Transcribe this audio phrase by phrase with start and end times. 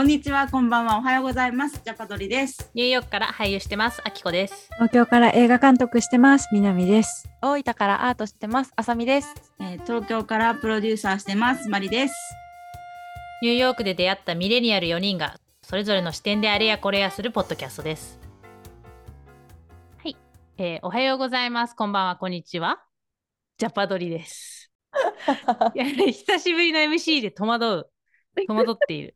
[0.00, 1.78] こんにちは、こんばんは、おはようございます。
[1.84, 2.70] ジャパドリです。
[2.72, 4.70] ニューヨークから俳優してます、あきこです。
[4.76, 6.48] 東京から映画監督してます。
[6.52, 7.28] 南です。
[7.42, 8.72] 大分からアートしてます。
[8.76, 9.34] あさみです。
[9.60, 12.14] えー東京からプロデューサーしてます、マリです。
[13.42, 18.18] ニューヨークで出会ったミレニアル4人が、それぞれの視点であれやこれやするポッドキャストです。
[19.98, 20.16] はい、
[20.56, 21.76] えーおはようございます。
[21.76, 22.82] こんばんは、こんにちは。
[23.58, 24.72] ジャパドリです。
[25.74, 27.90] いや久しぶりの MC で戸惑う。
[28.46, 29.14] 戸惑っている。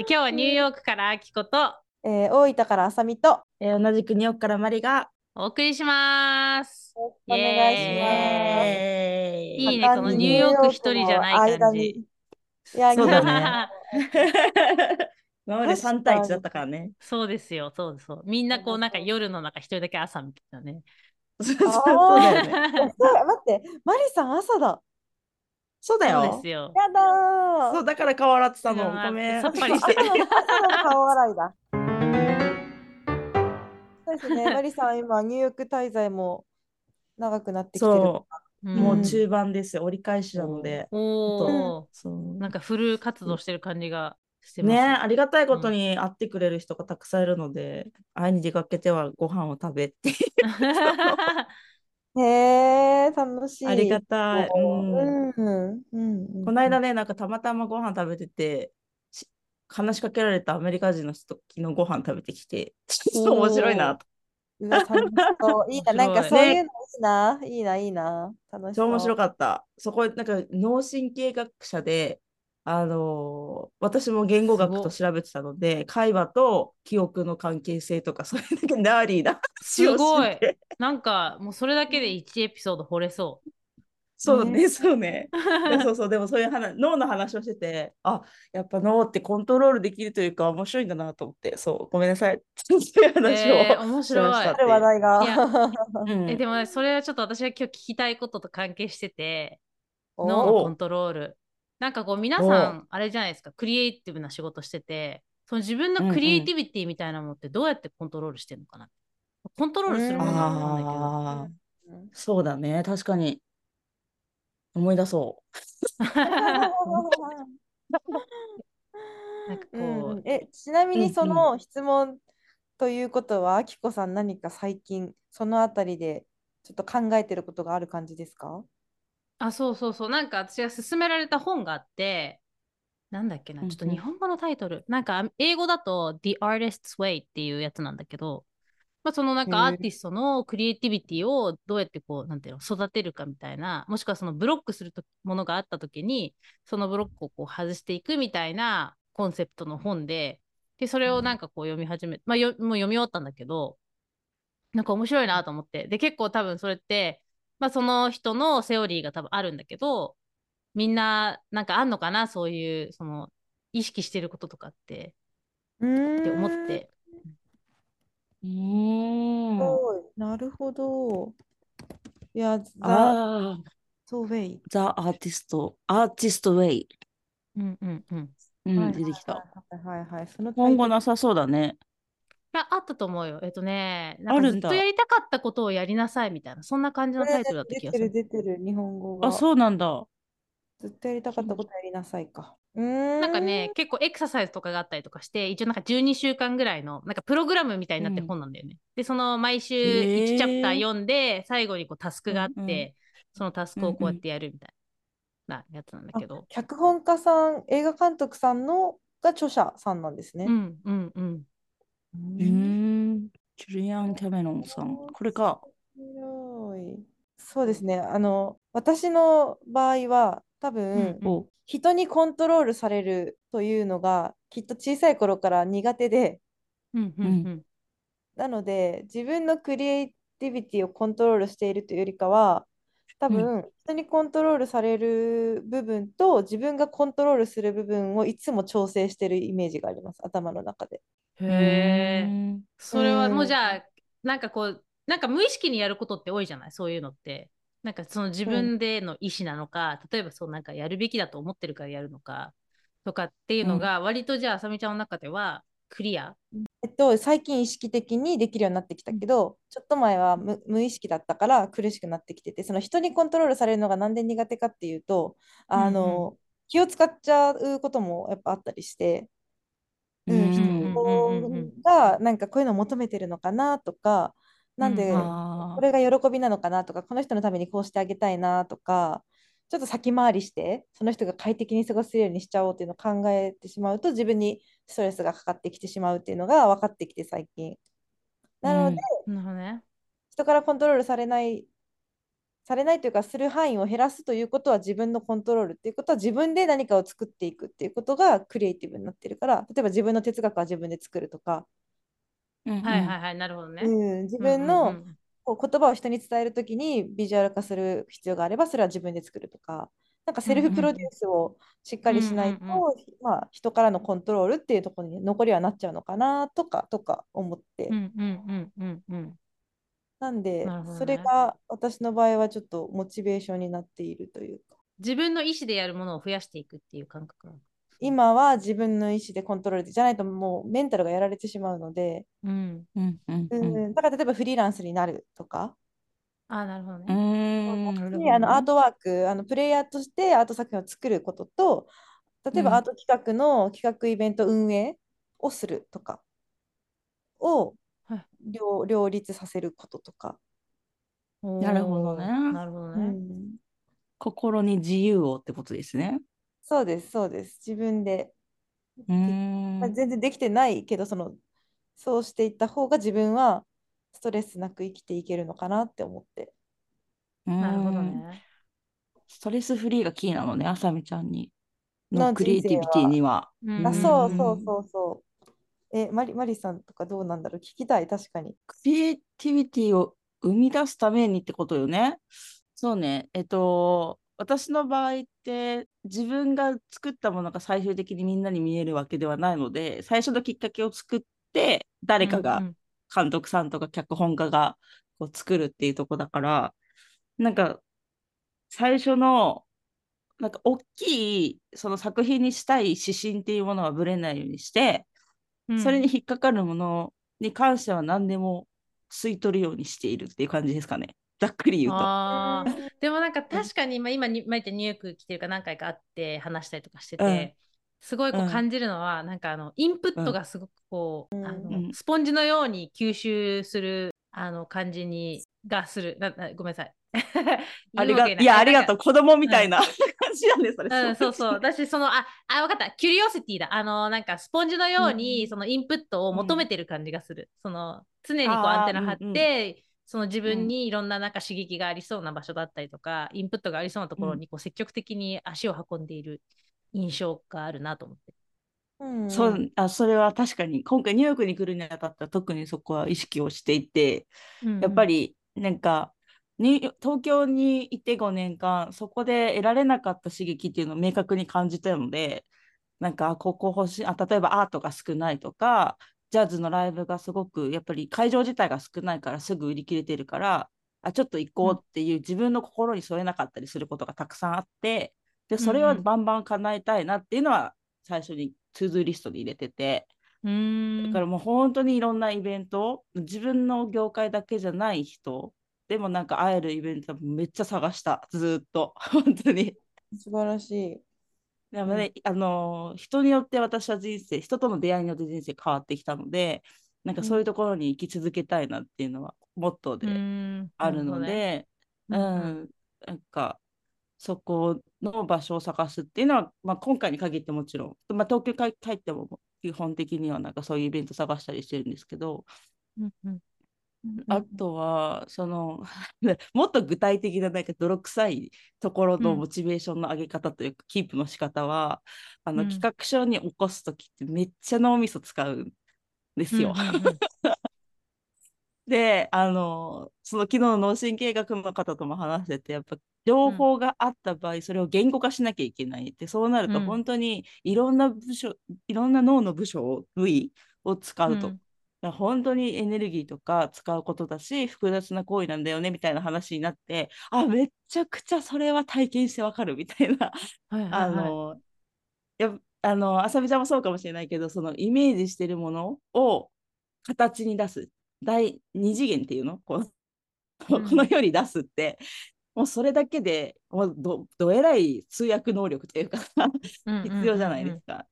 [0.00, 5.10] 今日はニューヨークからあきことえー、大分からあさみとえー同じくニューヨークからマリが。
[5.34, 6.94] お送りします。
[6.96, 7.40] お願
[7.74, 8.66] いします。
[8.66, 11.80] えいいね、このニューヨーク一人じゃない感じ。
[11.80, 15.10] いや、そうだねね。
[15.46, 16.92] 今まで3対1だったからね。
[16.98, 18.06] そうですよ、そうです。
[18.06, 20.80] そうみんなこうなんか夜の中一人だけ朝みたいなね。
[21.42, 22.94] そうそうそうだよね。
[22.98, 24.80] そう待って、マリさん朝だ。
[25.82, 26.48] そうそうだよです。
[26.48, 26.72] よ。
[26.76, 27.72] やだー。
[27.72, 28.92] そうだから顔洗ってたの。
[28.92, 29.42] ごめん。
[29.42, 29.94] さっぱりして
[30.82, 31.54] 顔洗いだ。
[34.04, 36.44] そうですね、 マリさん、今、ニューヨーク滞在も
[37.16, 37.92] 長くなってきてる。
[38.62, 39.84] もう中盤ですよ。
[39.84, 40.86] 折り返しなので。
[40.90, 44.72] おお、そうなんかフル活動してる感じがしてます。
[44.74, 50.12] ねありがたいことに会ってくれる人がたくさんいるので、会いに出かけてはご飯を食べって
[52.20, 53.64] へえ、楽しい。
[53.64, 54.50] ありがたい。
[54.54, 54.58] う
[54.92, 55.30] うんん。
[55.30, 55.84] うん。
[55.92, 56.26] うん。
[56.44, 58.72] この間ね、なんかたまたまご飯食べてて、
[59.10, 59.28] し
[59.68, 64.06] 話しかけられたアメリカ人の人と昨日ご飯食べてきて、 ちょっと面白いなと。
[64.60, 65.72] うわ、楽しそう。
[65.72, 67.40] いいな、 なんか面そう白いいうのいいな。
[67.44, 68.34] いいな、いいな。
[68.50, 68.86] 楽しそう。
[68.86, 69.66] 超面白かった。
[69.78, 72.20] そこ、なんか脳神経学者で、
[72.64, 80.38] あのー私も言語学と調べてたので、会話と記憶の関係性とか、そういうなんかナーリーな話をすごい。
[80.78, 83.40] なんかもうそれだけで1エピソード掘れそ
[84.22, 85.30] そうね、ねそうね。
[85.82, 88.20] そうそう、でもそういう話、脳の話をしてて、あ、
[88.52, 92.42] やっぱ脳ってコントロールできるというか面白いんだなと思って、そう、ごめんなさい。
[92.54, 93.14] そういうう。
[93.14, 93.54] 話を。
[93.54, 95.24] えー面白い話題が。
[95.24, 99.58] いやうん えでもねそれはちょっと私が今日聞きたいことと関係してて、
[100.18, 101.38] お脳のコントロール。
[101.80, 108.88] なんかこう皆さおんあれじゃないですか、クリエイティブな仕事してて、その自分のクリエイティビティみたいなものってどうやってコントロールしてるのかな？
[109.56, 110.90] コントロールするものなんだけど。
[111.42, 111.60] うん
[112.12, 113.42] そうだね、確かに。
[114.74, 115.42] 思い出そ
[115.98, 116.04] う。
[116.04, 116.10] なん
[119.58, 119.80] かこう、う
[120.16, 122.16] んえ、ちなみにその質問
[122.78, 126.24] ということは、あきこさん何か最近そのあたりで
[126.62, 128.62] ちょっと考えてることがある感じですか？
[129.40, 130.10] あ、そうそうそう。
[130.10, 132.40] なんか私が勧められた本があって、
[133.10, 134.84] なんだっけな、うんうんちょっと日本語のタイトル。
[134.86, 138.44] なんか英語だと The Artist's Way っていうやつなんだけど、
[139.02, 146.34] まあ、そのなんかアーティストのクリエイティビティをどうやってこう、なんていうの、育てるかみたいな、もしくはそのブロックするとものがあった時に、
[146.64, 150.38] そのブロックをこう外していくみたいなコンセプトの本で、
[150.78, 153.78] で、それをなんかこう読み始め、まあよ、もう読み終わったんだけど、
[154.72, 155.88] なんか面白いなと思って。
[155.88, 157.22] で、結構多分それって、
[157.60, 160.16] まあその人のセオリーが多分あるんだけど、
[160.74, 162.26] みんななんかあんのかな？
[162.26, 163.28] そういう、その、
[163.72, 165.14] 意識してることとかって、
[165.80, 166.90] うーんって思って。
[168.42, 169.58] うーん。
[169.58, 171.32] すごいなるほど。
[172.32, 173.52] いや、ザ・
[174.12, 174.62] ウェイ。
[174.68, 176.88] ザ・アーティスト、アーティスト・ウェイ。
[177.56, 178.30] うんうんうん。
[178.66, 179.34] うん、はい出てきた。
[179.34, 180.28] はいはいはい。
[180.28, 181.76] その今後なさそうだね。
[182.52, 183.38] いや、あったと思うよ。
[183.42, 188.10] えっとね、なんかずっとやりたかったことをやりなさいみたいな、そんな感じのタイトルだった気がする。
[188.10, 189.28] 出てる出てる日本語が。
[189.28, 190.04] あ、そうなんだ。
[190.80, 192.56] ずっとやりたかったことやりなさいか。
[192.74, 198.78] なんかね、結構エクササイズとかがあったりとかして、一応なんか12週間ぐらいの、なんかプログラムみたいになってる本なんだよね。
[198.96, 202.94] で、その毎週へー1チャプター読んで、最後にこうタスクがあって、うんうん
[203.32, 204.68] そのタスクをこうやってやるみたい
[205.46, 206.46] なやつなんだけど。
[206.48, 210.46] 脚本家さん、映画監督さんのが著者さんなんですね。
[210.48, 211.42] うんうんうん。
[212.14, 213.28] うん。
[213.56, 214.96] ジュリアン・キャメロンさん。
[215.12, 215.60] これか。
[217.36, 217.98] そうですね。
[217.98, 226.40] あの、私の場合は、多分、うんお人にコントロールされるというのが、きっと小さい頃から苦手で、
[226.94, 227.62] うんうんうん。
[228.34, 232.66] なので、自分のクリエイティビティをコントロールしているというよりかは、
[233.20, 241.00] 多分、人にコントロールされる部分と自分がコントロールする部分をいつも調整しているイメージがあります、頭の中で。
[241.42, 242.26] へえ。
[242.28, 243.82] ーそれはもううんじゃあ、
[244.22, 246.72] なんかこう、なんか無意識にやることって多いじゃない？
[246.72, 247.50] そういうのって。
[247.82, 252.52] なんかその自分での意思なのか、例えばそうなんかやるべきだと思ってるからやるのか
[253.04, 256.36] とかっていうのが、割とじゃああさみちゃんの中ではクリア？
[256.82, 265.36] えっと、最近意識的にできるようになってきたけど、ちょっと前は無、無意識だったから苦しくなってきてて、その人にコントロールされるのがなんで苦手かっていうと、
[265.68, 266.36] あの、
[266.68, 269.28] 気を使っちゃうこともやっぱあったりして、
[270.26, 274.34] うん、うん人うんうんうんがなんかこういうのを求めてるのかなとか、
[274.76, 279.22] なんでこれが喜びなのかなとか、この人のためにこうしてあげたいなとか、
[279.68, 287.76] ちょっと先回りして、その人が快適に過ごせるようにしちゃおうっていうのを考えてしまうと、自分にストレスがかかってきてしまうっていうのが分かってきて、最近。
[288.62, 289.82] なので、うんなるほどね。
[290.30, 291.66] 人からコントロールされない、
[292.64, 301.66] されないというか、する範囲を減らすということは自分のコントロールっていうことは自分で何かを作っていくっていうことがクリエイティブになってるから、例えば自分の哲学は自分で作るとか、
[302.66, 302.82] うん。
[302.82, 303.82] はいはいはい、なるほどね。
[303.84, 303.86] う
[304.20, 304.94] ん、自うん分の、
[305.44, 309.90] こう言葉を人に伝えるときにビジュアル化する必要があればそれは自分で作るとか。
[310.26, 312.62] なんかセルフプロデュースをしっかりしないと、
[313.20, 319.38] まあ、人からのコントロールっていうところに残りはなっちゃうのかなとかとか思って、うんうんうんうんうん。
[320.20, 320.72] なんで、ね。
[320.98, 324.76] それが私の場合はちょっとモチベーションになっているというか。
[324.98, 327.58] 自分の意思でやるものを増やしていくっていう感覚なの？
[328.00, 332.84] 今は自分の意思でコントロールでじゃないともうメンタルがやられてしまうので、うん。
[332.96, 333.18] うん
[333.50, 335.74] うんだから例えばフリーランスになるとか、
[336.48, 338.18] ああ、なるほどうね。
[338.18, 341.88] であのねアートワークあのプレイヤーとしてアート作品を作ることと
[342.44, 342.76] 例えばうん。
[342.76, 344.96] アート企画の企画イベント運営
[345.38, 346.20] をするとか
[347.38, 347.74] を
[348.10, 348.26] はい。
[348.40, 350.38] 両両立させることとか、
[351.60, 352.26] なるほどね。
[352.50, 353.00] なるほどうね。
[353.00, 353.56] ん、
[354.18, 356.20] 心に自由をってことですね。
[356.62, 357.58] そうですそうです。
[357.66, 358.32] 自分で、
[359.08, 359.80] うーん。
[359.80, 361.34] まあ、全然できてないけどその
[361.96, 363.64] そうしていった方が自分は
[364.14, 366.52] ストレスなく生きていけるのかなって思って。
[367.58, 368.44] なるほどうんね。
[369.28, 371.50] ストレスフリーがキーなのね、あさみちゃんに。
[372.12, 373.50] ののクリエイティビティには。
[373.64, 373.86] うん。
[373.86, 375.29] あそうそううんそうそう
[375.92, 377.60] えマリマリさんとかどうなんだろう？
[377.60, 382.18] 聞きたい確かにクリエイティビティを生み出すためにってことよね。
[382.74, 383.28] そうね。
[383.34, 391.20] えっと、私の場合って自分が作ったものが最終的にみんなに見えるわけではないので、最初のきっかけを作っ
[391.52, 392.76] て、誰かが、うん
[393.12, 394.76] 監督さんとか脚本家が
[395.18, 396.72] こう作るっていうとこだから、
[397.38, 397.80] なんか
[398.68, 399.64] 最初の
[400.38, 405.06] なんか大きいその作品にしたい指針っていうものはぶれないようにして、
[405.70, 405.80] うん。
[405.82, 408.66] それに引っかかるものに関しては何でも
[409.10, 411.16] 吸い取るようにしているっていう感じですかね。
[411.40, 411.96] ざっくり言うと。
[413.00, 417.52] でもなんか確かに、まあ、今に、毎日ニューヨーク来てるから何回か会って話したりとかしてて、うん。
[418.02, 421.94] すごいこううん感じるのは、なんかあのインプットがすごくこう、あのうん。
[421.94, 426.94] スポンジのように吸収するあの感じにがするななごめんなさい。
[427.96, 428.96] ありがいや、ありがとう。
[428.96, 429.88] 子供みたいな感
[430.34, 430.96] じなんで、それ。
[430.96, 431.52] うん、そうそう。
[431.54, 432.92] 私、その、あ、あ、わかった。
[432.92, 433.74] キュリオシティだ。
[433.74, 437.50] あの、なんか、スポンジのように、うんそのインプットを求めてる感じがする。
[437.62, 439.74] その、常にこう、アンテナ張って、うんうん
[440.10, 446.42] その自分にいろんななんか刺激がありそうな場所だったりとか、インプットがありそうなところにこう積極的に足を運んでいる
[446.92, 448.34] 印象があるなと思って。
[448.98, 454.26] うんそうあそれは確かに今回ニューヨークに来るにあたっては特にそこは意識をしていて
[454.82, 456.14] やっぱりなんか
[456.58, 462.44] に東京にいて5年間そこで得られなかった刺激っていうのを明確に感じたので
[463.00, 465.98] なんかあここ欲しいあ例えばアートが少ないとか
[466.30, 470.70] ジャズのライブがすごくやっぱり会場自体が少ないからすぐ売り切れてるから
[471.02, 475.14] あちょっと行こうっていう自分の心に添えなかったりすることがたくさんあって
[475.48, 475.94] でそれうんうん。
[475.94, 480.06] はバンバン叶えたいなっていうのは最初に to do list に入れてて
[480.44, 481.04] うーん。
[481.06, 485.52] だからもう本当にいろんなイベント自分の業界だけじゃない人
[485.88, 488.94] でもなんか会えるイベントめっちゃ探したずーっと。
[489.12, 489.76] 本当に。
[490.16, 491.00] 素晴らしい。
[491.72, 496.64] でもね、あの人によって私は人生人との出会いによって人生変わってきたので
[497.04, 501.66] なんかそういうところに生き続けたいなっていうのはモットーうであるので、
[502.08, 502.60] うなるほどね。
[502.62, 502.70] ん、
[503.06, 503.58] なんか
[504.18, 512.44] そこの場所を探すっていうのは、まあ、今回に限ってもちろん、まあ、東京帰帰っても基本的にはなんかそういうイベント探したりしてるんですけど、
[512.98, 513.38] うんうん。
[514.28, 515.84] あとはその
[516.54, 518.50] もっと具体的ななんか泥臭い
[518.80, 519.38] ところのうん。
[519.40, 522.02] モチベーションの上げ方というか、キープの仕方は
[522.44, 522.68] あの、うん。
[522.68, 525.72] 企画書に起こす時ってめっちゃ脳みそ使うん
[526.36, 526.74] ですよ。
[528.86, 532.96] で、あの、その昨日の脳神経学の方とも話してて、やっぱ
[533.26, 536.10] 情報があった場合、それを言語化しなきゃいけない。
[536.10, 536.84] って、そうなるとうん。
[536.86, 538.54] 本当にいろんな部署、
[538.88, 540.52] いろんな脳の部署を、部位
[540.84, 541.52] を使うと。
[542.02, 550.30] 本当にエネルギーとか使うことだし、複雑な行為なんだよねみたいな話になって、あ、めっちゃくちゃそれは体験してわかるみたいな。
[550.70, 551.02] はいはいはい。
[551.02, 551.60] あの、
[552.38, 556.48] やあの、あさみちゃんもそうかもしれないけど、そのイメージしてるものを
[557.02, 557.90] 形に出す。
[558.22, 559.58] 第二次元っていうの？
[559.58, 559.80] こう
[560.74, 561.98] うんこの世に出すって、
[562.60, 566.18] もうそれだけでもうどどえらい通訳能力というか
[566.84, 568.06] 必要じゃないですか。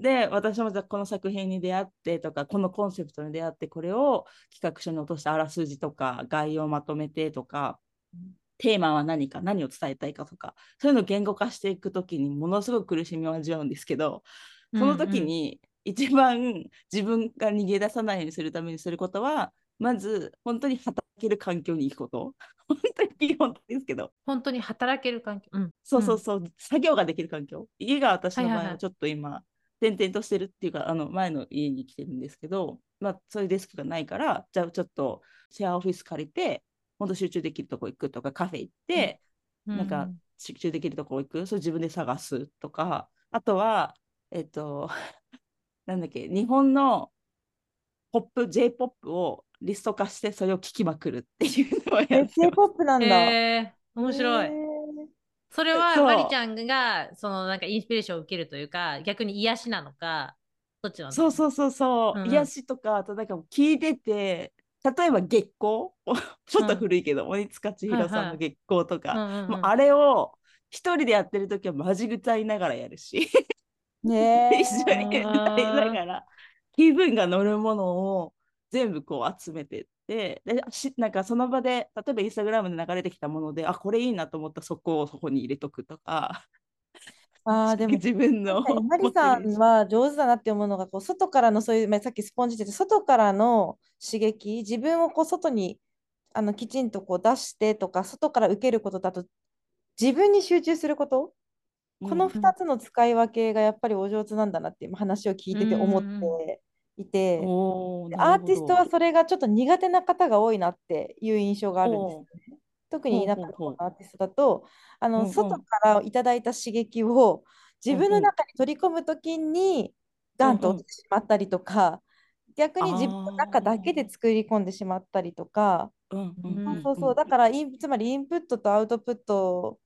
[0.00, 7.78] で私もじゃこの作品に出会ってとかこのコンセプトに出会ってこれを企画書に落としてあらすじとか概要をまとめてとか
[8.58, 14.24] テーマは何か何を伝えたいかとかそういうのを言語化していく時にものすごく苦しみを味わうんですけど
[14.72, 22.34] その時に一番自分が逃げ出さないようにするためにすることはまず本当に働ける環境に行くこと。
[22.66, 24.12] 本当に基本ですけど。
[24.24, 27.68] 本当に働ける環境、うん、そうそうそう、うん、作業ができる環境。
[27.78, 29.44] 家が私の場合はちょっと今、はいはい
[30.12, 36.62] としてるっていうかあの前の家に来てるんですけど、まあ、そういうデスクがないからじゃあちょっとシェアオフィス借りて
[36.98, 39.20] 本当集中できるとこ行くとかカフェ行って、
[39.66, 41.46] うん、なんか集中できるとこ行く。
[41.46, 43.08] それ自分で探すとか。
[43.30, 43.94] あとは
[44.30, 44.88] えっと
[45.86, 47.12] なんだっけ日本の
[48.12, 52.40] ポップ J−POP をリスト化してそれを聴きまくるっていうのをやってます。
[52.40, 53.06] J−POP なんだ。
[53.06, 54.46] えー、面白い。
[54.46, 54.52] えー。
[55.50, 60.36] それはマリちゃんがそのなんかインスピレーションを受けるというか逆に癒しなのか
[60.82, 62.26] どっちなのそうそうそうそう、うん。
[62.26, 64.52] うん、癒しとかあとなんか聞いてて
[64.84, 69.14] 例えば月光ちょっと古いけど、うん、鬼塚千尋さんの月光とか、
[69.48, 70.32] もうあれを
[70.68, 73.30] 一人でやってる時はマジ歌いながらやるし。
[74.02, 76.26] ね 一緒に歌いながら。
[76.72, 78.34] 気分が乗るものを
[78.74, 86.44] 全部こう集めてででしなんかその場で例えばインスタグラムで流れてきたものであこれいいなと思ったそこをそこに入れとくとか。
[87.44, 95.78] あ でも自分のマリさんは上手だなって思うのがこう外からのそういう、まあ、さっきスポンジって外からの刺激自分をこう外に
[96.32, 99.24] あのきちんとこう出してとか外から受けることだと
[100.00, 101.32] 自分に集中すること、
[102.00, 106.60] この2つの使い分けがやっぱりお上手なんだなって話を聞いてて思って
[106.96, 107.40] いて、
[108.16, 112.58] アーティストはそれがちょっと苦手な方が多いなっていう印象があるんですね。
[112.90, 114.66] 特に田舎のアーティストだと、
[115.00, 117.44] あの外からいただいた刺激を
[117.84, 119.92] 自分の中に取り込むときに
[120.38, 122.00] ガンと落ちてしまったりとか、
[122.56, 125.90] 逆に自分の中だけで作り込んでしまったりとか、
[126.82, 129.78] そうそうだからインつまりインプットとアウトプット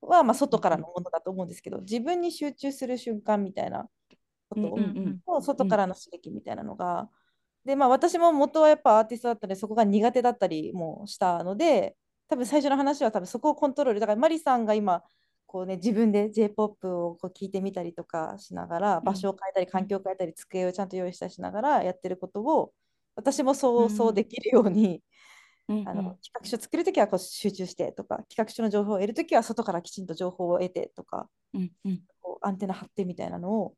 [0.00, 3.88] はまあ外からのものだと思うんですけど自分に集中する瞬間みたいな
[4.48, 4.56] こ
[5.26, 5.32] と？
[5.32, 7.08] を外からの刺激みたいなのが、
[7.64, 11.96] でまあ私も元はやっぱアーティストだったのでそこが苦手だったりもしたので
[12.28, 14.00] 多分最初の話は多分そこをコントロール。
[14.00, 15.02] だからマリさんが今
[15.46, 22.72] こうね自分で J−POP をこう聞いてみたりとかしながら場所を変えたり環境を変えたり机をちゃんと用意したりしながらやってることを
[23.16, 25.00] 私もそうそうできるように、
[25.68, 33.74] あの企画書作るときはこう集中してとか企画書の情報を得るときは外からきちんと情報を得てとか、うんうん、こうアンテナ張ってみたいなのを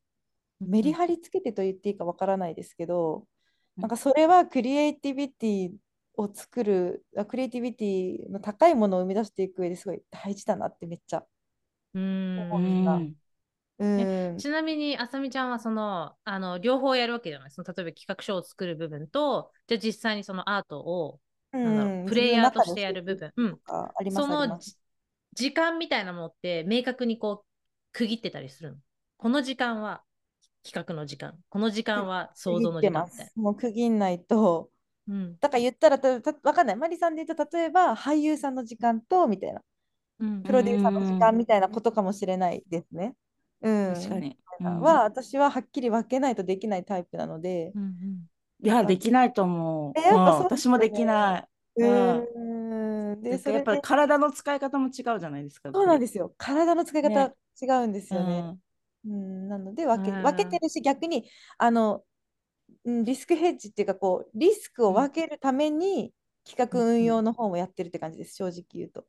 [0.60, 3.26] メリハリつけてと言っていいかわからないですけど、
[3.76, 5.70] なんかそれはクリエイティビティ
[6.16, 11.22] を作るクリエイティビティの高いものを生み出していく上ですごい大事だなってめっちゃ
[11.94, 12.94] 思った。
[13.78, 14.38] うん。
[14.38, 17.50] ちなみにあさみちゃんはそのあの両方やるわけじゃない？
[17.50, 21.20] その例えば企画書を作る部分とじゃあ実際にそのアートを、
[21.52, 23.58] うん、プレイヤーとしてやる部分、うん、
[24.10, 24.58] その
[25.34, 27.46] 時間みたいなものって明確にこう
[27.92, 28.76] 区切ってたりするの？
[29.18, 30.00] この時間は
[30.66, 31.34] 企画の時間。
[31.48, 33.42] この時間は想像の時間みたいな。
[33.42, 34.70] もう区切んないと、
[35.08, 36.76] うん、だから言ったらた分かんない。
[36.76, 39.62] マリさんで言うと例えば俳優さんの時間とみたいな、
[40.20, 43.14] うん、プロデューサーの時間みたいなことかもしれないですね。
[43.62, 51.48] うん、確かに、うん、は私ははっきり分けないとできないタイプなので、うんうん、いやできないと思う、えやっぱそう、ね、私もできない。
[51.78, 53.22] うん。
[53.22, 55.70] でそれやっぱり体の使い方も違うじゃないですか。
[55.72, 56.32] そうなんですよ。
[56.36, 58.56] 体の使い方、ね、違うんですよね。
[59.06, 62.02] うん、なので分け,、分けてるし逆にあの
[62.84, 66.12] リスクヘッジっていうかこうリスクを分けるために
[66.48, 69.04] 企画運用の方もやってるって感じです、正直言うと。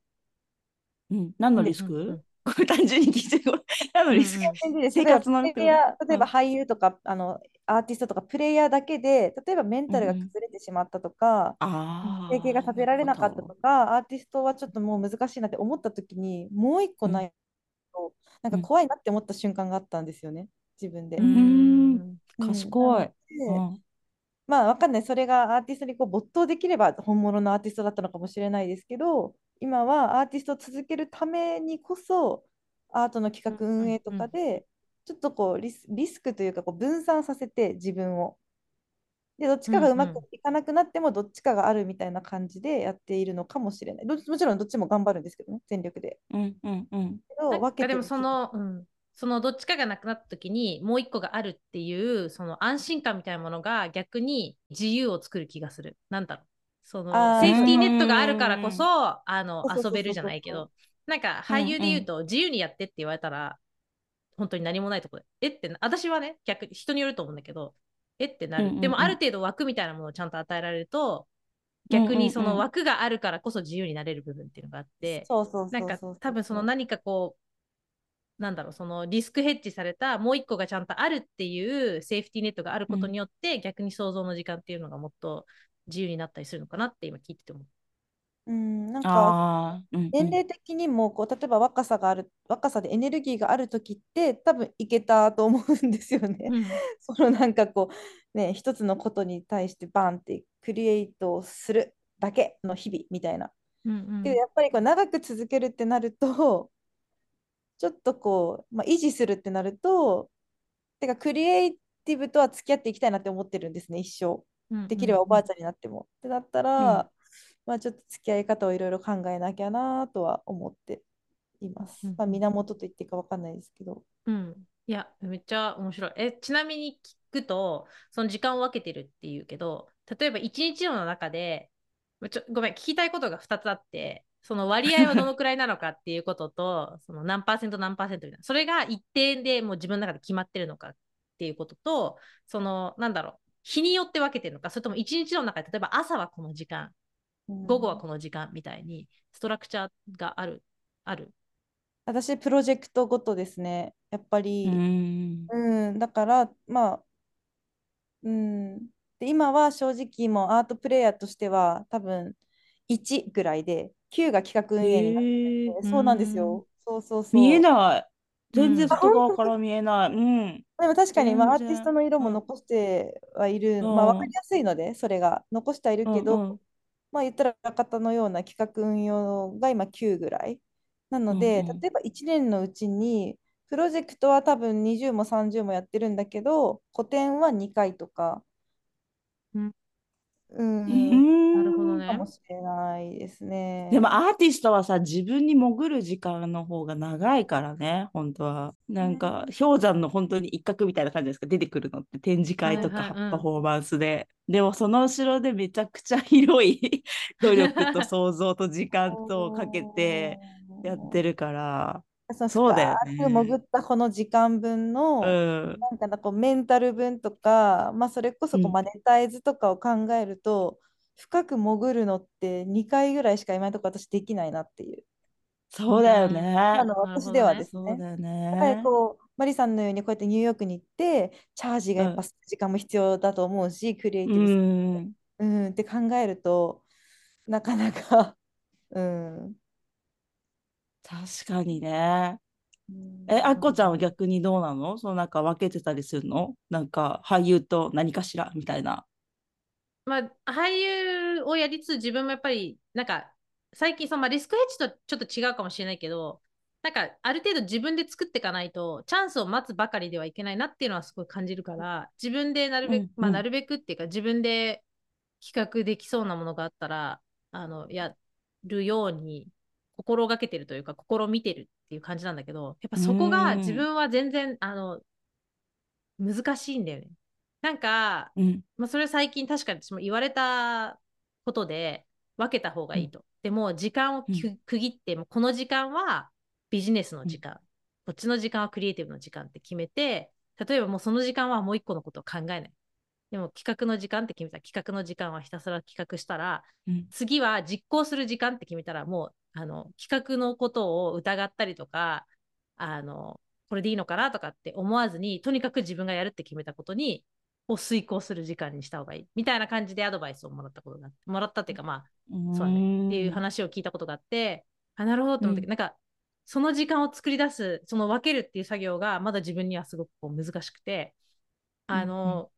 [1.11, 2.21] うん、何のリスク、うん
[2.65, 3.51] 単純に聞いて
[3.93, 4.45] 何のリスク、
[4.89, 5.59] 生活のリスク。
[5.59, 11.57] 例えば俳優とか、あのアーティストとかプレイヤーだけで例えばメンタルが崩れてしまったとか、
[12.31, 17.33] 整形が立てられなかったとかアーティストはちょっともう難しいなって思った時にもう一個ない
[17.97, 20.47] と、なんか怖いなって思った瞬間があったんですよね、
[20.81, 21.17] 自分で。
[21.17, 22.17] うん。
[22.39, 23.11] 賢い。
[24.47, 32.45] まあわかんない、それがアーティストにこう没頭できれば本物のアーティストだったのかもしれないですけど、今はアーティストを続けるためにこそ、
[32.91, 34.65] アートの企画運営とかで、
[35.05, 38.37] ちょっとこうリスリスクというかこう分散させて自分を。
[39.38, 44.06] で、どっちかがうまくいかなくなっても、どっちかがあるみたいな感じでやっているのかもしれない。
[44.06, 46.20] もちろんどっちも頑張るんですけどね、全力で。
[46.32, 47.20] うんうんうん。
[47.38, 48.84] 分けてでもその、うん、
[49.15, 55.98] そのどっちかがなくなった時にもう一個があるっていうその安心感みたいなものが逆に自由を作る気がする。
[56.10, 56.46] なんだろう。
[56.84, 60.72] そのセーフティーネットがあるからこそうんあのそうそうそうそう遊べるじゃないけど
[61.06, 63.58] なんか俳優で言うと自由にやってって言われたら、
[64.38, 67.74] 本当に何もないとこでえってな私はね逆人によると思うんだけど
[68.19, 68.81] えってなる、うんうんうん。
[68.81, 71.27] でもある程度枠みたいなものをちゃんと与えられると
[71.89, 85.45] 逆にその枠があるからこそ自由になれる部分っていうのがあって、そうそうそうそうなんか多分その何かこうなんだろうそのリスクヘッジされたもう一個がちゃんとあるっていうセーフティーネットがあることによって、逆に想像の時間っていうのがもっと
[85.88, 87.65] 自由になったりするのかなって今聞いてて思う。
[88.47, 96.37] うん、なんかああ、うんうん年齢的にもこう例えば若さがある若さでエネルギーがある時って多分いけたと思うんですよね。
[97.01, 97.89] そのなんかこ
[98.33, 103.51] うね一つのことに対してバンってクリエイトをするだけの日々みたいな。
[103.85, 106.71] うんうんけどやっぱりこう長く続けるってなると
[107.77, 110.29] ちょっとこう、まあ、維持するってなると
[110.99, 114.43] てかクリエイティブとは付き合っていきたいなって思ってるんですね一生。
[114.87, 116.07] できればおばあちゃんになっても。
[116.19, 117.09] ってなったら、
[117.67, 121.03] まあちょっと付き合い方をいろいろ考えなきゃなとは思って
[121.62, 122.07] います。
[122.07, 124.03] うんまあ源と言っていいかわかんないですけど。
[124.25, 124.55] うん、
[124.88, 126.12] いや、めっちゃ面白い。
[126.15, 131.69] え、ちなみに聞くと、その時間を分けてるっていうけど、例えば一日の中で、
[132.31, 140.95] ちょごめん、聞きたいことが2つあって、その割合はどのくらいなのかっていうことと、 その何パーセント何パーセントみたいな、それが一定でもう自分の中で決まってるのかっ
[141.38, 146.93] ていうことと、その、なんだろう、日によって分けてるのか、それとも一日の中で、例えば朝はこの時間、
[147.47, 150.63] 午後はこの時間みたいに、ストラクチャーがある、
[151.03, 151.31] ある。
[152.05, 153.93] 私、プロジェクトごとですね。
[154.11, 157.03] やっぱり、うんうん、だから、まあ、
[158.23, 158.79] うん。
[159.19, 162.35] で、今は正直もうアートプレイヤーとしては多分
[162.87, 166.65] 1ぐらいで、9が企画運営になってへーて、そうなんですよ。
[166.85, 167.41] そうそうそう。
[167.41, 168.07] 見えない。
[168.53, 170.13] 全然うん外側から見えない。
[170.13, 170.65] うん。
[170.79, 176.59] でも確かに、まあ、アーティストの色もうん残してはいる、うんまあ、わかりやすいので、それが残してはいるけど、うんうん
[177.11, 180.59] まあ言ったら裏方のような企画運用が今9ぐらい。
[181.09, 183.37] なので、うんうん例えば1年のうちに、
[183.69, 188.43] プロジェクトは多分20も30もやってるんだけど、個展は2回とか、
[189.53, 189.73] うん
[190.51, 193.89] うん、うんなるほどねかもしれないですね。
[193.91, 198.75] でもアーティストはさ、自分に潜る時間の方が長いからね、本当は。
[198.88, 204.27] なんか、氷山の本当に一角みたいな感じですか、出てくるのって展示会とかパフォーマンスで。
[204.47, 207.03] でもその後ろでめちゃくちゃ広い
[207.41, 210.39] 努力と想像と時間とかけて
[210.83, 211.31] やってる。
[211.31, 212.03] るから。
[212.33, 215.25] そのそうだよね深く潜ったこの時間分の、う
[215.75, 215.79] ん。
[215.79, 220.79] なんかなこうメンタル分とか、まあ、それこそこううんマネタイズとかを考えると、
[221.17, 225.03] 深く潜るのって2回ぐらいしか今のところ私できないなっていう。
[225.69, 226.51] そうだよね。
[226.51, 227.91] 今の私ではですね。
[227.91, 228.81] そうだよやっぱりね。
[228.83, 235.13] こう、マリさんのようにこうやってニューヨークに行って、チャージがやっぱ時間も必要だと思うし、クリエイテうィブするん。
[235.39, 236.83] うんって考えると、
[237.47, 238.35] なかなか、
[238.91, 239.55] うん。
[241.10, 242.38] 確かにね。
[242.89, 244.98] うんえ、あっこちゃんは逆にどうなの？
[244.98, 246.56] そのなんか分けてたりするの？
[246.70, 249.06] なんか俳優と何かしらみたいな。
[250.06, 253.30] まあ、俳優をやりつつ自分もやっぱりなんか
[253.74, 256.39] 最近その、まあ、リスクヘッジとちょっと違うかもしれないけど
[256.82, 264.82] なんかある程度自分で作っていかないとチャンスを待つばかりではいけないなっていうのはすごい感じるから自分でなるべく、うんまあ、うんなるべくっていうか自分で
[265.46, 267.20] 企画できそうなものがあったら
[267.52, 268.13] あのや
[268.63, 269.50] るように
[269.97, 274.99] 心がけてるというか心見てるっていう感じなんだけどやっぱそこがうん自分は全然あの
[276.19, 277.10] 難しいんだよね。
[277.62, 278.62] なんかうん。
[278.77, 280.99] まあ、それ最近確かに私も言われた
[281.45, 282.05] ことで
[282.38, 283.25] 分けた方がいいと。
[283.43, 284.23] でも時間をう
[284.65, 286.29] 区切ってもこの時間は
[286.69, 287.60] ビジネスの時間、
[288.05, 290.31] こっちの時間はクリエイティブの時間って決めて
[290.67, 292.71] 例えばもうその時間はもう一個のことを考えない。
[293.29, 302.28] でも企画の時間って決めたら企画の時間はひたすら企画したらうん次は実行する時間って決めたらもうあの企画のことを疑ったりとか
[302.76, 303.39] あの
[303.70, 307.24] これでいいのかなとかって思わずにとにかく自分がやるって決めたことに
[307.67, 312.04] を遂行する時間にした方がいいみたいな感じでアドバイスをもらったことがもらったっていうかまあ
[312.56, 313.08] そうだね。
[313.08, 314.63] っていう話を聞いたことがあって
[314.96, 315.96] あなるほどと思ったけど、なんか
[316.46, 321.13] その時間を作り出すその分けるっていう作業がまだ自分にはすごくこう難しくて
[321.88, 322.52] あの、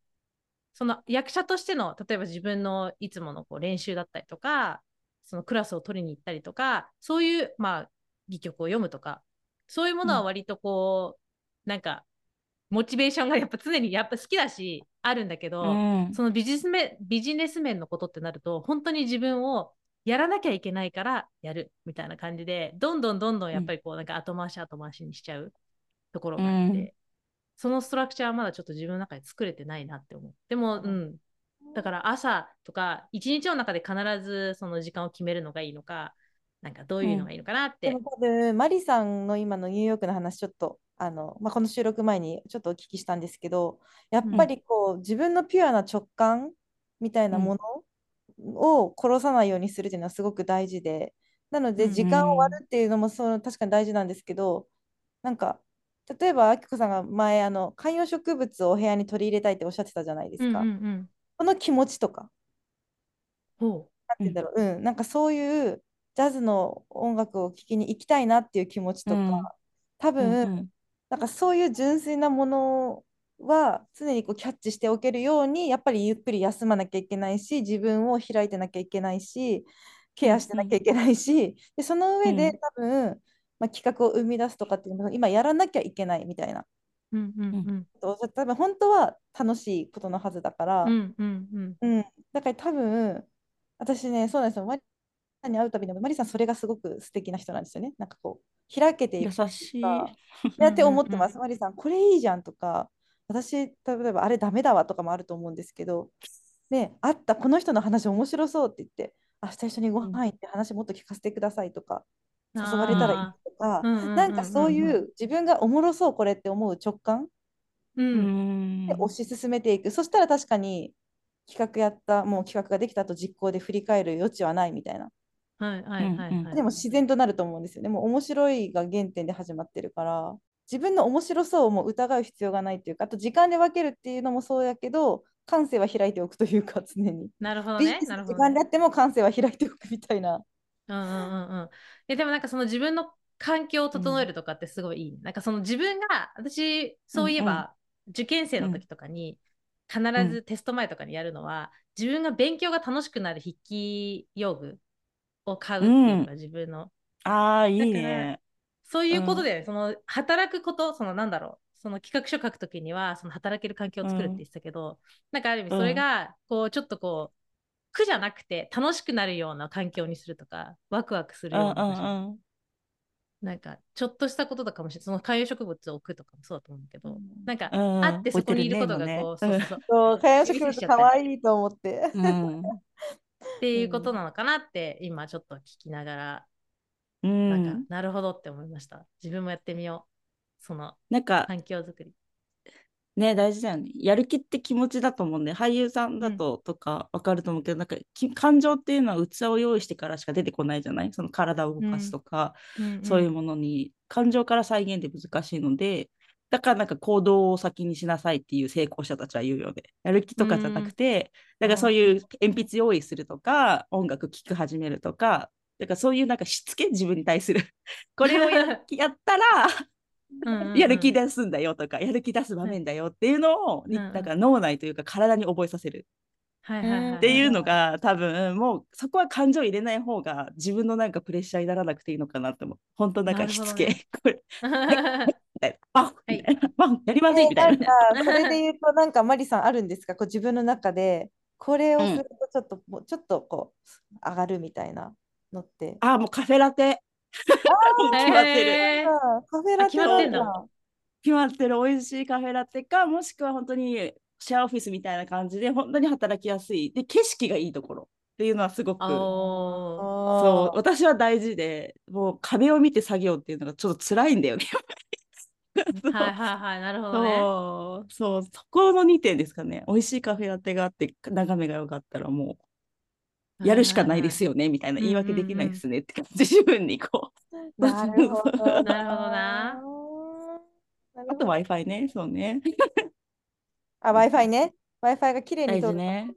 [0.73, 4.81] その役者としての例えば自分のいつものこう練習だったりとか
[5.29, 7.89] そのクラスを取りに行ったりとかそういうまあ
[8.27, 9.21] 戯曲を読むとか
[9.67, 11.17] そういうものは割とこ
[11.65, 12.03] う、なんか
[12.71, 15.65] モチベーションがやっぱ常にやっぱ好きだしあるんだけど、う
[16.09, 16.13] ん。
[16.13, 19.71] そのビジネス面ビジネス面のことってなると本当に自分を
[20.05, 25.53] やらなきゃいけないからやるみたいな感じでどんどんどんどんやっぱりこうなんか後回し後回しにしちゃう
[26.11, 26.91] ところがあって、うん。
[27.55, 30.33] そのストラクチャーはまだちょっと自分の中で作れてないなって思う。
[30.47, 31.15] でもうん
[31.73, 36.13] だから朝とか一日の中で必ずその時間を決めるのがいいのか
[36.61, 43.79] なんかどういうのがいいのかなって、でも多分マリさんの今のニューヨークの話ちょっとあの、まあ、この収録前にちょっとお聞きしたんですけど
[44.11, 46.51] やっぱりこう、自分のピュアな直感
[46.99, 51.13] みたいなものを殺さないようにするっていうのはすごく大事で
[51.49, 54.67] なのうんで時間を割るっていうのもその確かに大事なんですけど
[55.23, 55.59] なんか
[56.19, 62.29] 例えばあきこさんが前あの観葉植物をお部屋に取り入れたいっておっしゃってたじゃないですか、うんうんうんその気持ちとか。
[63.57, 65.83] ほなんて言うんだろう、うん、なんかそういう
[66.15, 69.43] ジャズの音楽を聴きに行きたいなっていう気持ちとか、うん。
[69.99, 70.69] 多うん分、
[71.09, 73.03] なんかそういう純粋なもの
[73.39, 79.65] は常にこうキャッチしておけるようにやっぱりゆっくり休まなきゃいけないし自分を開いてなきゃいけないし
[80.15, 83.21] ケアしてなきゃいけないし、でその上でうん多分、
[83.59, 86.65] まあ、企画を生み出すとかっていうのが今やらなきゃいけないみたいな
[87.11, 87.55] ううんうん。
[87.55, 87.87] うん。
[88.01, 91.77] と多分本当は楽しいことのはずだから、うんうんうん。
[91.81, 93.23] うん、だから多分、
[93.77, 94.65] 私ね、そうなんですよ。
[94.65, 94.81] マリ
[95.41, 97.93] さんに会うたびに、マリさん、それがすごく素敵な人なんですよね。
[97.97, 99.81] なんかこう、開けてい優しい。
[99.81, 100.07] か、
[100.57, 101.37] やって思ってます。
[101.37, 102.89] マリさん、これいいじゃんとか、
[103.27, 106.09] 私、例えばあれダメだわとかもあると思うんですけど、
[106.69, 112.03] ね、あった、この人の話面白そうって言って、明日一緒にご飯行って話もっと聞かせてくださいとか、
[112.55, 113.19] 誘われたらいい。
[113.19, 117.27] とか、うんうんうんうんなんかそういう自分がおもろそうこれって思う直感
[117.97, 119.91] ううんんで推し進めていく。
[119.91, 120.93] そしたら確かに
[121.47, 125.09] 企画やった、もう企画ができた後実行で振り返る余地はないみたいな。
[125.59, 127.89] はいはいはいでも自然となると思うんですよね。
[127.89, 130.35] もう面白いが原点で始まってるから、
[130.71, 137.29] 自分の面白そうをもう疑う必要がないっていうか、あと時間で分けるっていうのもそうやけど、感性は開いておくというか、常に。
[137.39, 140.39] なるほどね時間であっても感性は開いておくみたいな。
[140.87, 141.69] うんうんうんうん。
[142.07, 145.19] えでもなんかその自分の環境を整えるとかってすごいいい。
[145.21, 147.75] なんかその自分が私そういえば、
[148.09, 149.39] 受験生の時とかに
[149.91, 154.79] 必ずテスト前とかにやるのは、自分が勉強が楽しくなる筆記用具
[155.45, 156.91] を買うっていうのが自分の、
[157.23, 158.41] ああ、いいね。
[158.83, 164.99] そういうことで、その働くことそのなんだろうその企画書書くときにはその働ける環境を作るって言ってたけど、
[165.31, 167.37] なんかある意味それがこうちょっとこう
[167.93, 172.13] 苦じゃなくて楽しくなるような環境にするとかワクワクするうんうような。
[173.41, 175.05] なんかちょっとしたこととかもしれない。
[175.05, 177.21] その観葉植物を置くとかもそうだと思うけど、うん。
[177.45, 182.11] なんか、あってそこにいることがこう、ねそうそうそう観葉植指物かわいいと思って。
[182.13, 182.59] うん。
[183.57, 186.45] っていうことなのかなって今ちょっと聞きながら、
[187.23, 187.85] うなんかん。
[187.87, 189.05] なるほどって思いました。
[189.23, 190.63] 自分もやってみよう。
[190.63, 192.13] そのなんか環境づくり
[193.19, 193.91] ね、大事だよね。
[193.95, 201.11] やる気って気持ちだと思うんで、俳優さんだととかわかると思うけど、なんかき感情っていうのは器を用意してからしか出てこないじゃない？
[201.11, 202.53] その体を動かすとか、
[203.03, 203.91] そういうものに。
[204.07, 206.09] 感情から再現って難しいので、
[206.49, 209.83] だからなんか行動を先にしなさいっていう成功者たちは言うよね。
[210.03, 216.87] やる気とかじゃなくて、だからそういう鉛筆用意するとか、音楽聴く始めるとか、だからそういうなんかしつけ？
[216.89, 217.61] 自分に対する。
[218.15, 219.43] これをや やったら、
[220.75, 224.13] やる気で出すんだよとか、やる気出す場面だよっていうのを、にうんうん。
[224.13, 226.05] なんか脳内というか体に覚えさせる。
[226.61, 232.77] っていうのが多分もうそこは感情入れない方が自分のなんかプレッシャーにならなくていいのかなって思う。
[232.95, 234.41] 本当なんかしつけ、なるこれ、
[235.55, 237.75] みたいなバンみたいな、バンやりまえせんみたいな。
[237.75, 238.23] んかな。
[238.25, 240.15] それで言うと、なんかマリさんあるんですか？
[240.15, 243.73] こう自分の中で、これをするとちょっと、もうちょっとこ
[244.13, 245.15] う上がるみたいな
[245.51, 245.97] のって。
[246.01, 247.01] あ、もうカフェラテ。
[248.11, 249.09] 決まってる。
[249.49, 250.65] カフェラテ決まってんだ
[251.21, 256.91] 決まってる美味しいカフェラテか、もしくは本当にシェアオフィスみたいな感じで、本当に働きやすい。
[256.91, 259.05] で、景色がいいところっていうのはすごく。
[259.05, 264.65] そう、私は大事で、もう壁を見て作業っていうのがちょっと辛いんだよね。
[266.11, 269.83] はいはいはいなるほどねそう、そう、そこの2点ですかね。
[269.87, 272.57] 美味しいカフェラテがあって、眺めが良かったらもう、
[273.63, 277.31] やるしかないですよよね、みたいな、うん言い訳できないですねって感じ、自分にこ
[277.77, 277.81] う。
[277.81, 279.81] なるほどな
[281.15, 282.61] あと Wi-Fi ね、そうね。
[284.01, 284.73] あ、Wi-Fi ね。
[285.01, 286.31] Wi-Fi が綺麗に通るね。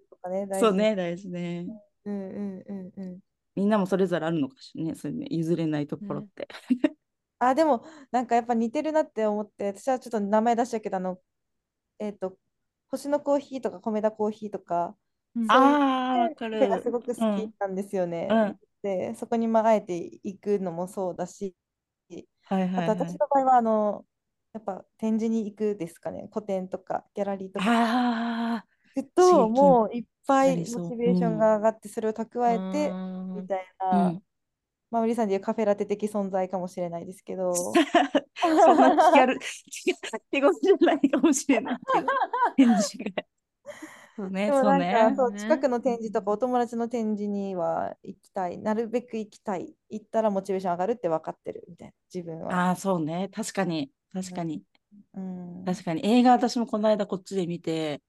[0.60, 0.74] そう。
[0.74, 1.66] ね、大事ね。
[2.04, 3.20] うんうんうんうん。
[3.54, 6.48] みんなもそれぞれあるのかしらね、そういうね、譲れないところって。
[7.38, 11.18] あ、でも、なんかやっぱ似てるなって思って、私はちょっと名前出しちゃうけど、あの、
[11.98, 12.36] えっと、
[12.88, 14.96] 星のコーヒーとか、米田コーヒーとか、
[15.48, 15.54] あ
[16.14, 16.92] あ、わかカフェがする。
[16.92, 18.36] ごく好きなんですよね。
[18.36, 18.58] うん。
[18.82, 21.56] で、そこにまああえて行くのもそうだし、
[22.44, 23.14] はいはいあとはい。
[23.14, 24.06] 私の場合は、あの、
[24.52, 27.64] やっぱ展示に行くですかね、個展とかギャラリーとか。
[27.64, 32.98] ああ、行くと、もういっぱいモチベーションが上がって、それを蓄えて、
[33.34, 33.38] うん。
[33.40, 34.20] みたいうん。
[34.20, 34.22] な、
[34.90, 37.84] まあ、ウリさんでいうカフェラテ的存在かもしれないですけど、
[38.58, 39.38] そんな気軽、
[39.70, 39.94] 気
[40.40, 42.10] 軽じゃないかもしれないけど、
[42.56, 43.24] 返事が。
[44.16, 45.14] そうね、そうね。
[45.14, 48.58] そう、ね近くの展示とかお友達の展示には行きたい。
[48.58, 49.76] なるべく行きたい。
[49.88, 52.58] 行ったらモチベーション上がるって分かってるみたいな、自分は。
[52.58, 53.28] ああ、そうね。
[53.32, 53.92] 確かに。
[54.12, 54.64] 確かに。
[55.14, 55.64] うん。
[55.64, 56.04] 確かに。
[56.06, 58.02] 映画私もこの間こっちで見て、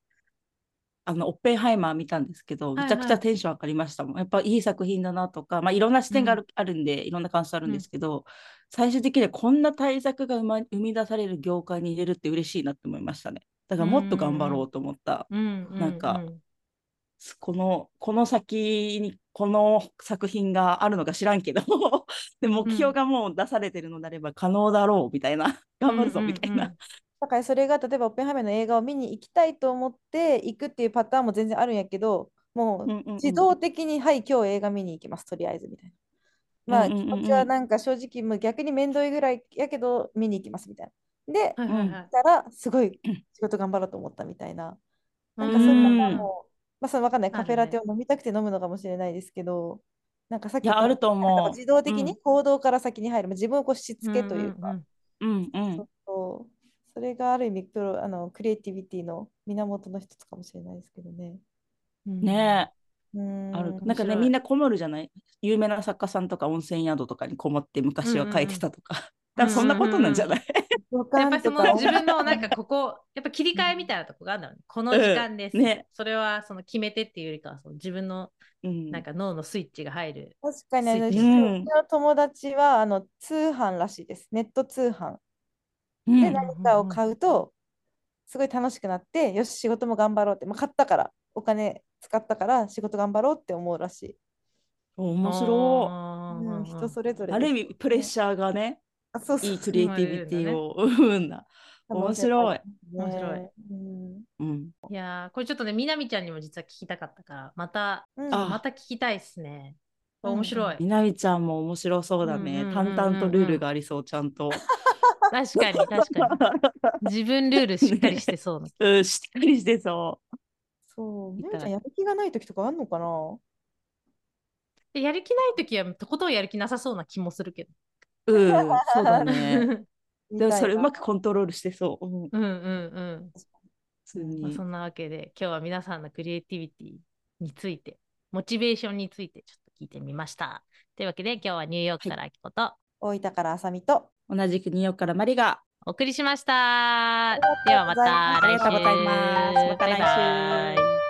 [1.06, 4.18] あの、オッペンハイマー見たんですけど、はいめちゃくちゃテンション上がりましたもん。
[4.18, 8.24] やっぱいい作品だなとか、まあいろんな視点がある,、あるんで、いろんな感想あるんですけど、
[8.70, 13.42] 最終的にはこんな対策が生,、ま、生み出される業界に入れるって嬉しいなって思いましたね。
[13.67, 15.28] だからもっと頑張ろうと思った。
[15.30, 16.43] うんうんなんかうん
[17.39, 21.62] この、この先にこの作品があるのか知らんけど、
[22.41, 25.45] で目標がもう出されてるのであれば可能だろうみたいな、
[25.80, 26.73] 頑張るぞみたいな。
[27.21, 35.95] だからそれが例えばオッペンハイマーの映画を見に行きたいと思って行くっていうパターンも全然あるんやけど、もう自動的に、はい、今日映画見に行きます、とりあえずみたいな。
[36.65, 40.91] まあ、気持ちはなんか正直、もう逆に面倒いぐらいやけど、見に行きますみたいな。
[41.27, 42.09] で、はいはいはい。
[42.12, 44.77] たら、すごいうん仕事頑張ろうと思ったみたいな。
[45.38, 45.49] うなん。
[45.49, 46.45] んかそういうパターうんンも、
[46.81, 49.81] まあ、そのわかんない、カフェラテを飲みたくて飲むのかもしれないですけど、
[50.29, 51.49] なんかさっきあると思う。
[51.49, 54.86] 自動的に行動から先に入る、自分をこうしつけというか、んんん。
[55.21, 55.88] うんうん。
[56.95, 61.38] それがある意味プロあのクリエイティビティの源の一つかもしれないですけどね。
[62.05, 62.21] うん。
[62.21, 62.69] ね
[63.15, 63.71] え、んある。
[63.71, 63.97] 面なん。
[63.97, 65.09] かね、みんなこもるじゃない？
[65.41, 68.93] 有名な作家さんとか温泉宿とかにこもって昔は書いてたとか。
[68.93, 69.12] だか
[69.45, 70.39] らそんなことなんじゃない？
[70.45, 74.63] 旅やっぱりその自分のなんかここ、 やっぱ切り替えみたいなとこがあるんだろうね。
[74.67, 75.58] この時間です。
[75.58, 75.63] うん。
[75.63, 75.88] ね。
[75.93, 78.32] それはその決めてっていうよりかはその自分の
[78.63, 78.91] うん。
[78.91, 80.38] なんか脳のスイッチが入る。
[80.41, 84.27] 確かにあの、の友達はあの通販らしいです。
[84.32, 85.17] ネット通販。
[86.08, 86.21] うん。
[86.21, 87.53] で何かを買うと
[88.25, 91.12] すごい楽しくなって、よし仕事も頑張ろうって、まあ、買ったから。
[91.36, 94.17] お金使ったから仕事頑張ろうって思うらしい。
[94.97, 96.60] 面白あー。
[96.60, 97.27] うん、人それぞい。
[97.27, 98.83] れある意味プレッシャーがね、あ
[99.19, 101.45] そうそういいクリエイティビティを 生むんだ。
[101.89, 102.62] 面白い。
[102.93, 104.71] 面白いねうんうん。
[104.89, 109.76] いやーこれちょっとね、みなみちゃんにも実は聞きたかったから、また、うんあまた聞きたいですね。
[110.23, 110.78] うん面白い。
[110.80, 112.63] みなみちゃんも面白そうだね。
[112.73, 114.49] 淡々とルールがありそう、ちゃんと。
[115.32, 116.49] 確かに確か
[117.02, 117.12] に。
[117.12, 118.67] 自分ルールしっかりしてそうな。
[118.80, 120.21] うん、しっかりしてそ
[120.95, 123.38] そう、みなみちゃんやる気がない時とかあんのかな？
[124.93, 127.71] でやる気ないときはとことんやる気なさそうな気もするけど。
[128.27, 128.33] う。
[128.33, 129.86] うん、そうだね。
[130.31, 132.05] みでもそれうまくコントロールしてそう。
[132.07, 133.31] うん、うんうん
[134.15, 134.63] まあ、にそ。
[134.63, 136.97] んなわけで今日は皆さんのクリエイティビティ
[137.39, 137.97] について
[138.31, 140.63] モチベーションについてちょっと聞いてみました。
[140.95, 144.09] というわけで今日はニューヨークからあきこと大分からあさみと。
[144.29, 145.62] 同じくニューヨークからマリが。
[145.86, 147.38] お送りしました。
[147.65, 148.45] ではまた来週。
[148.45, 151.03] ありがとうございますまた来週バイバイ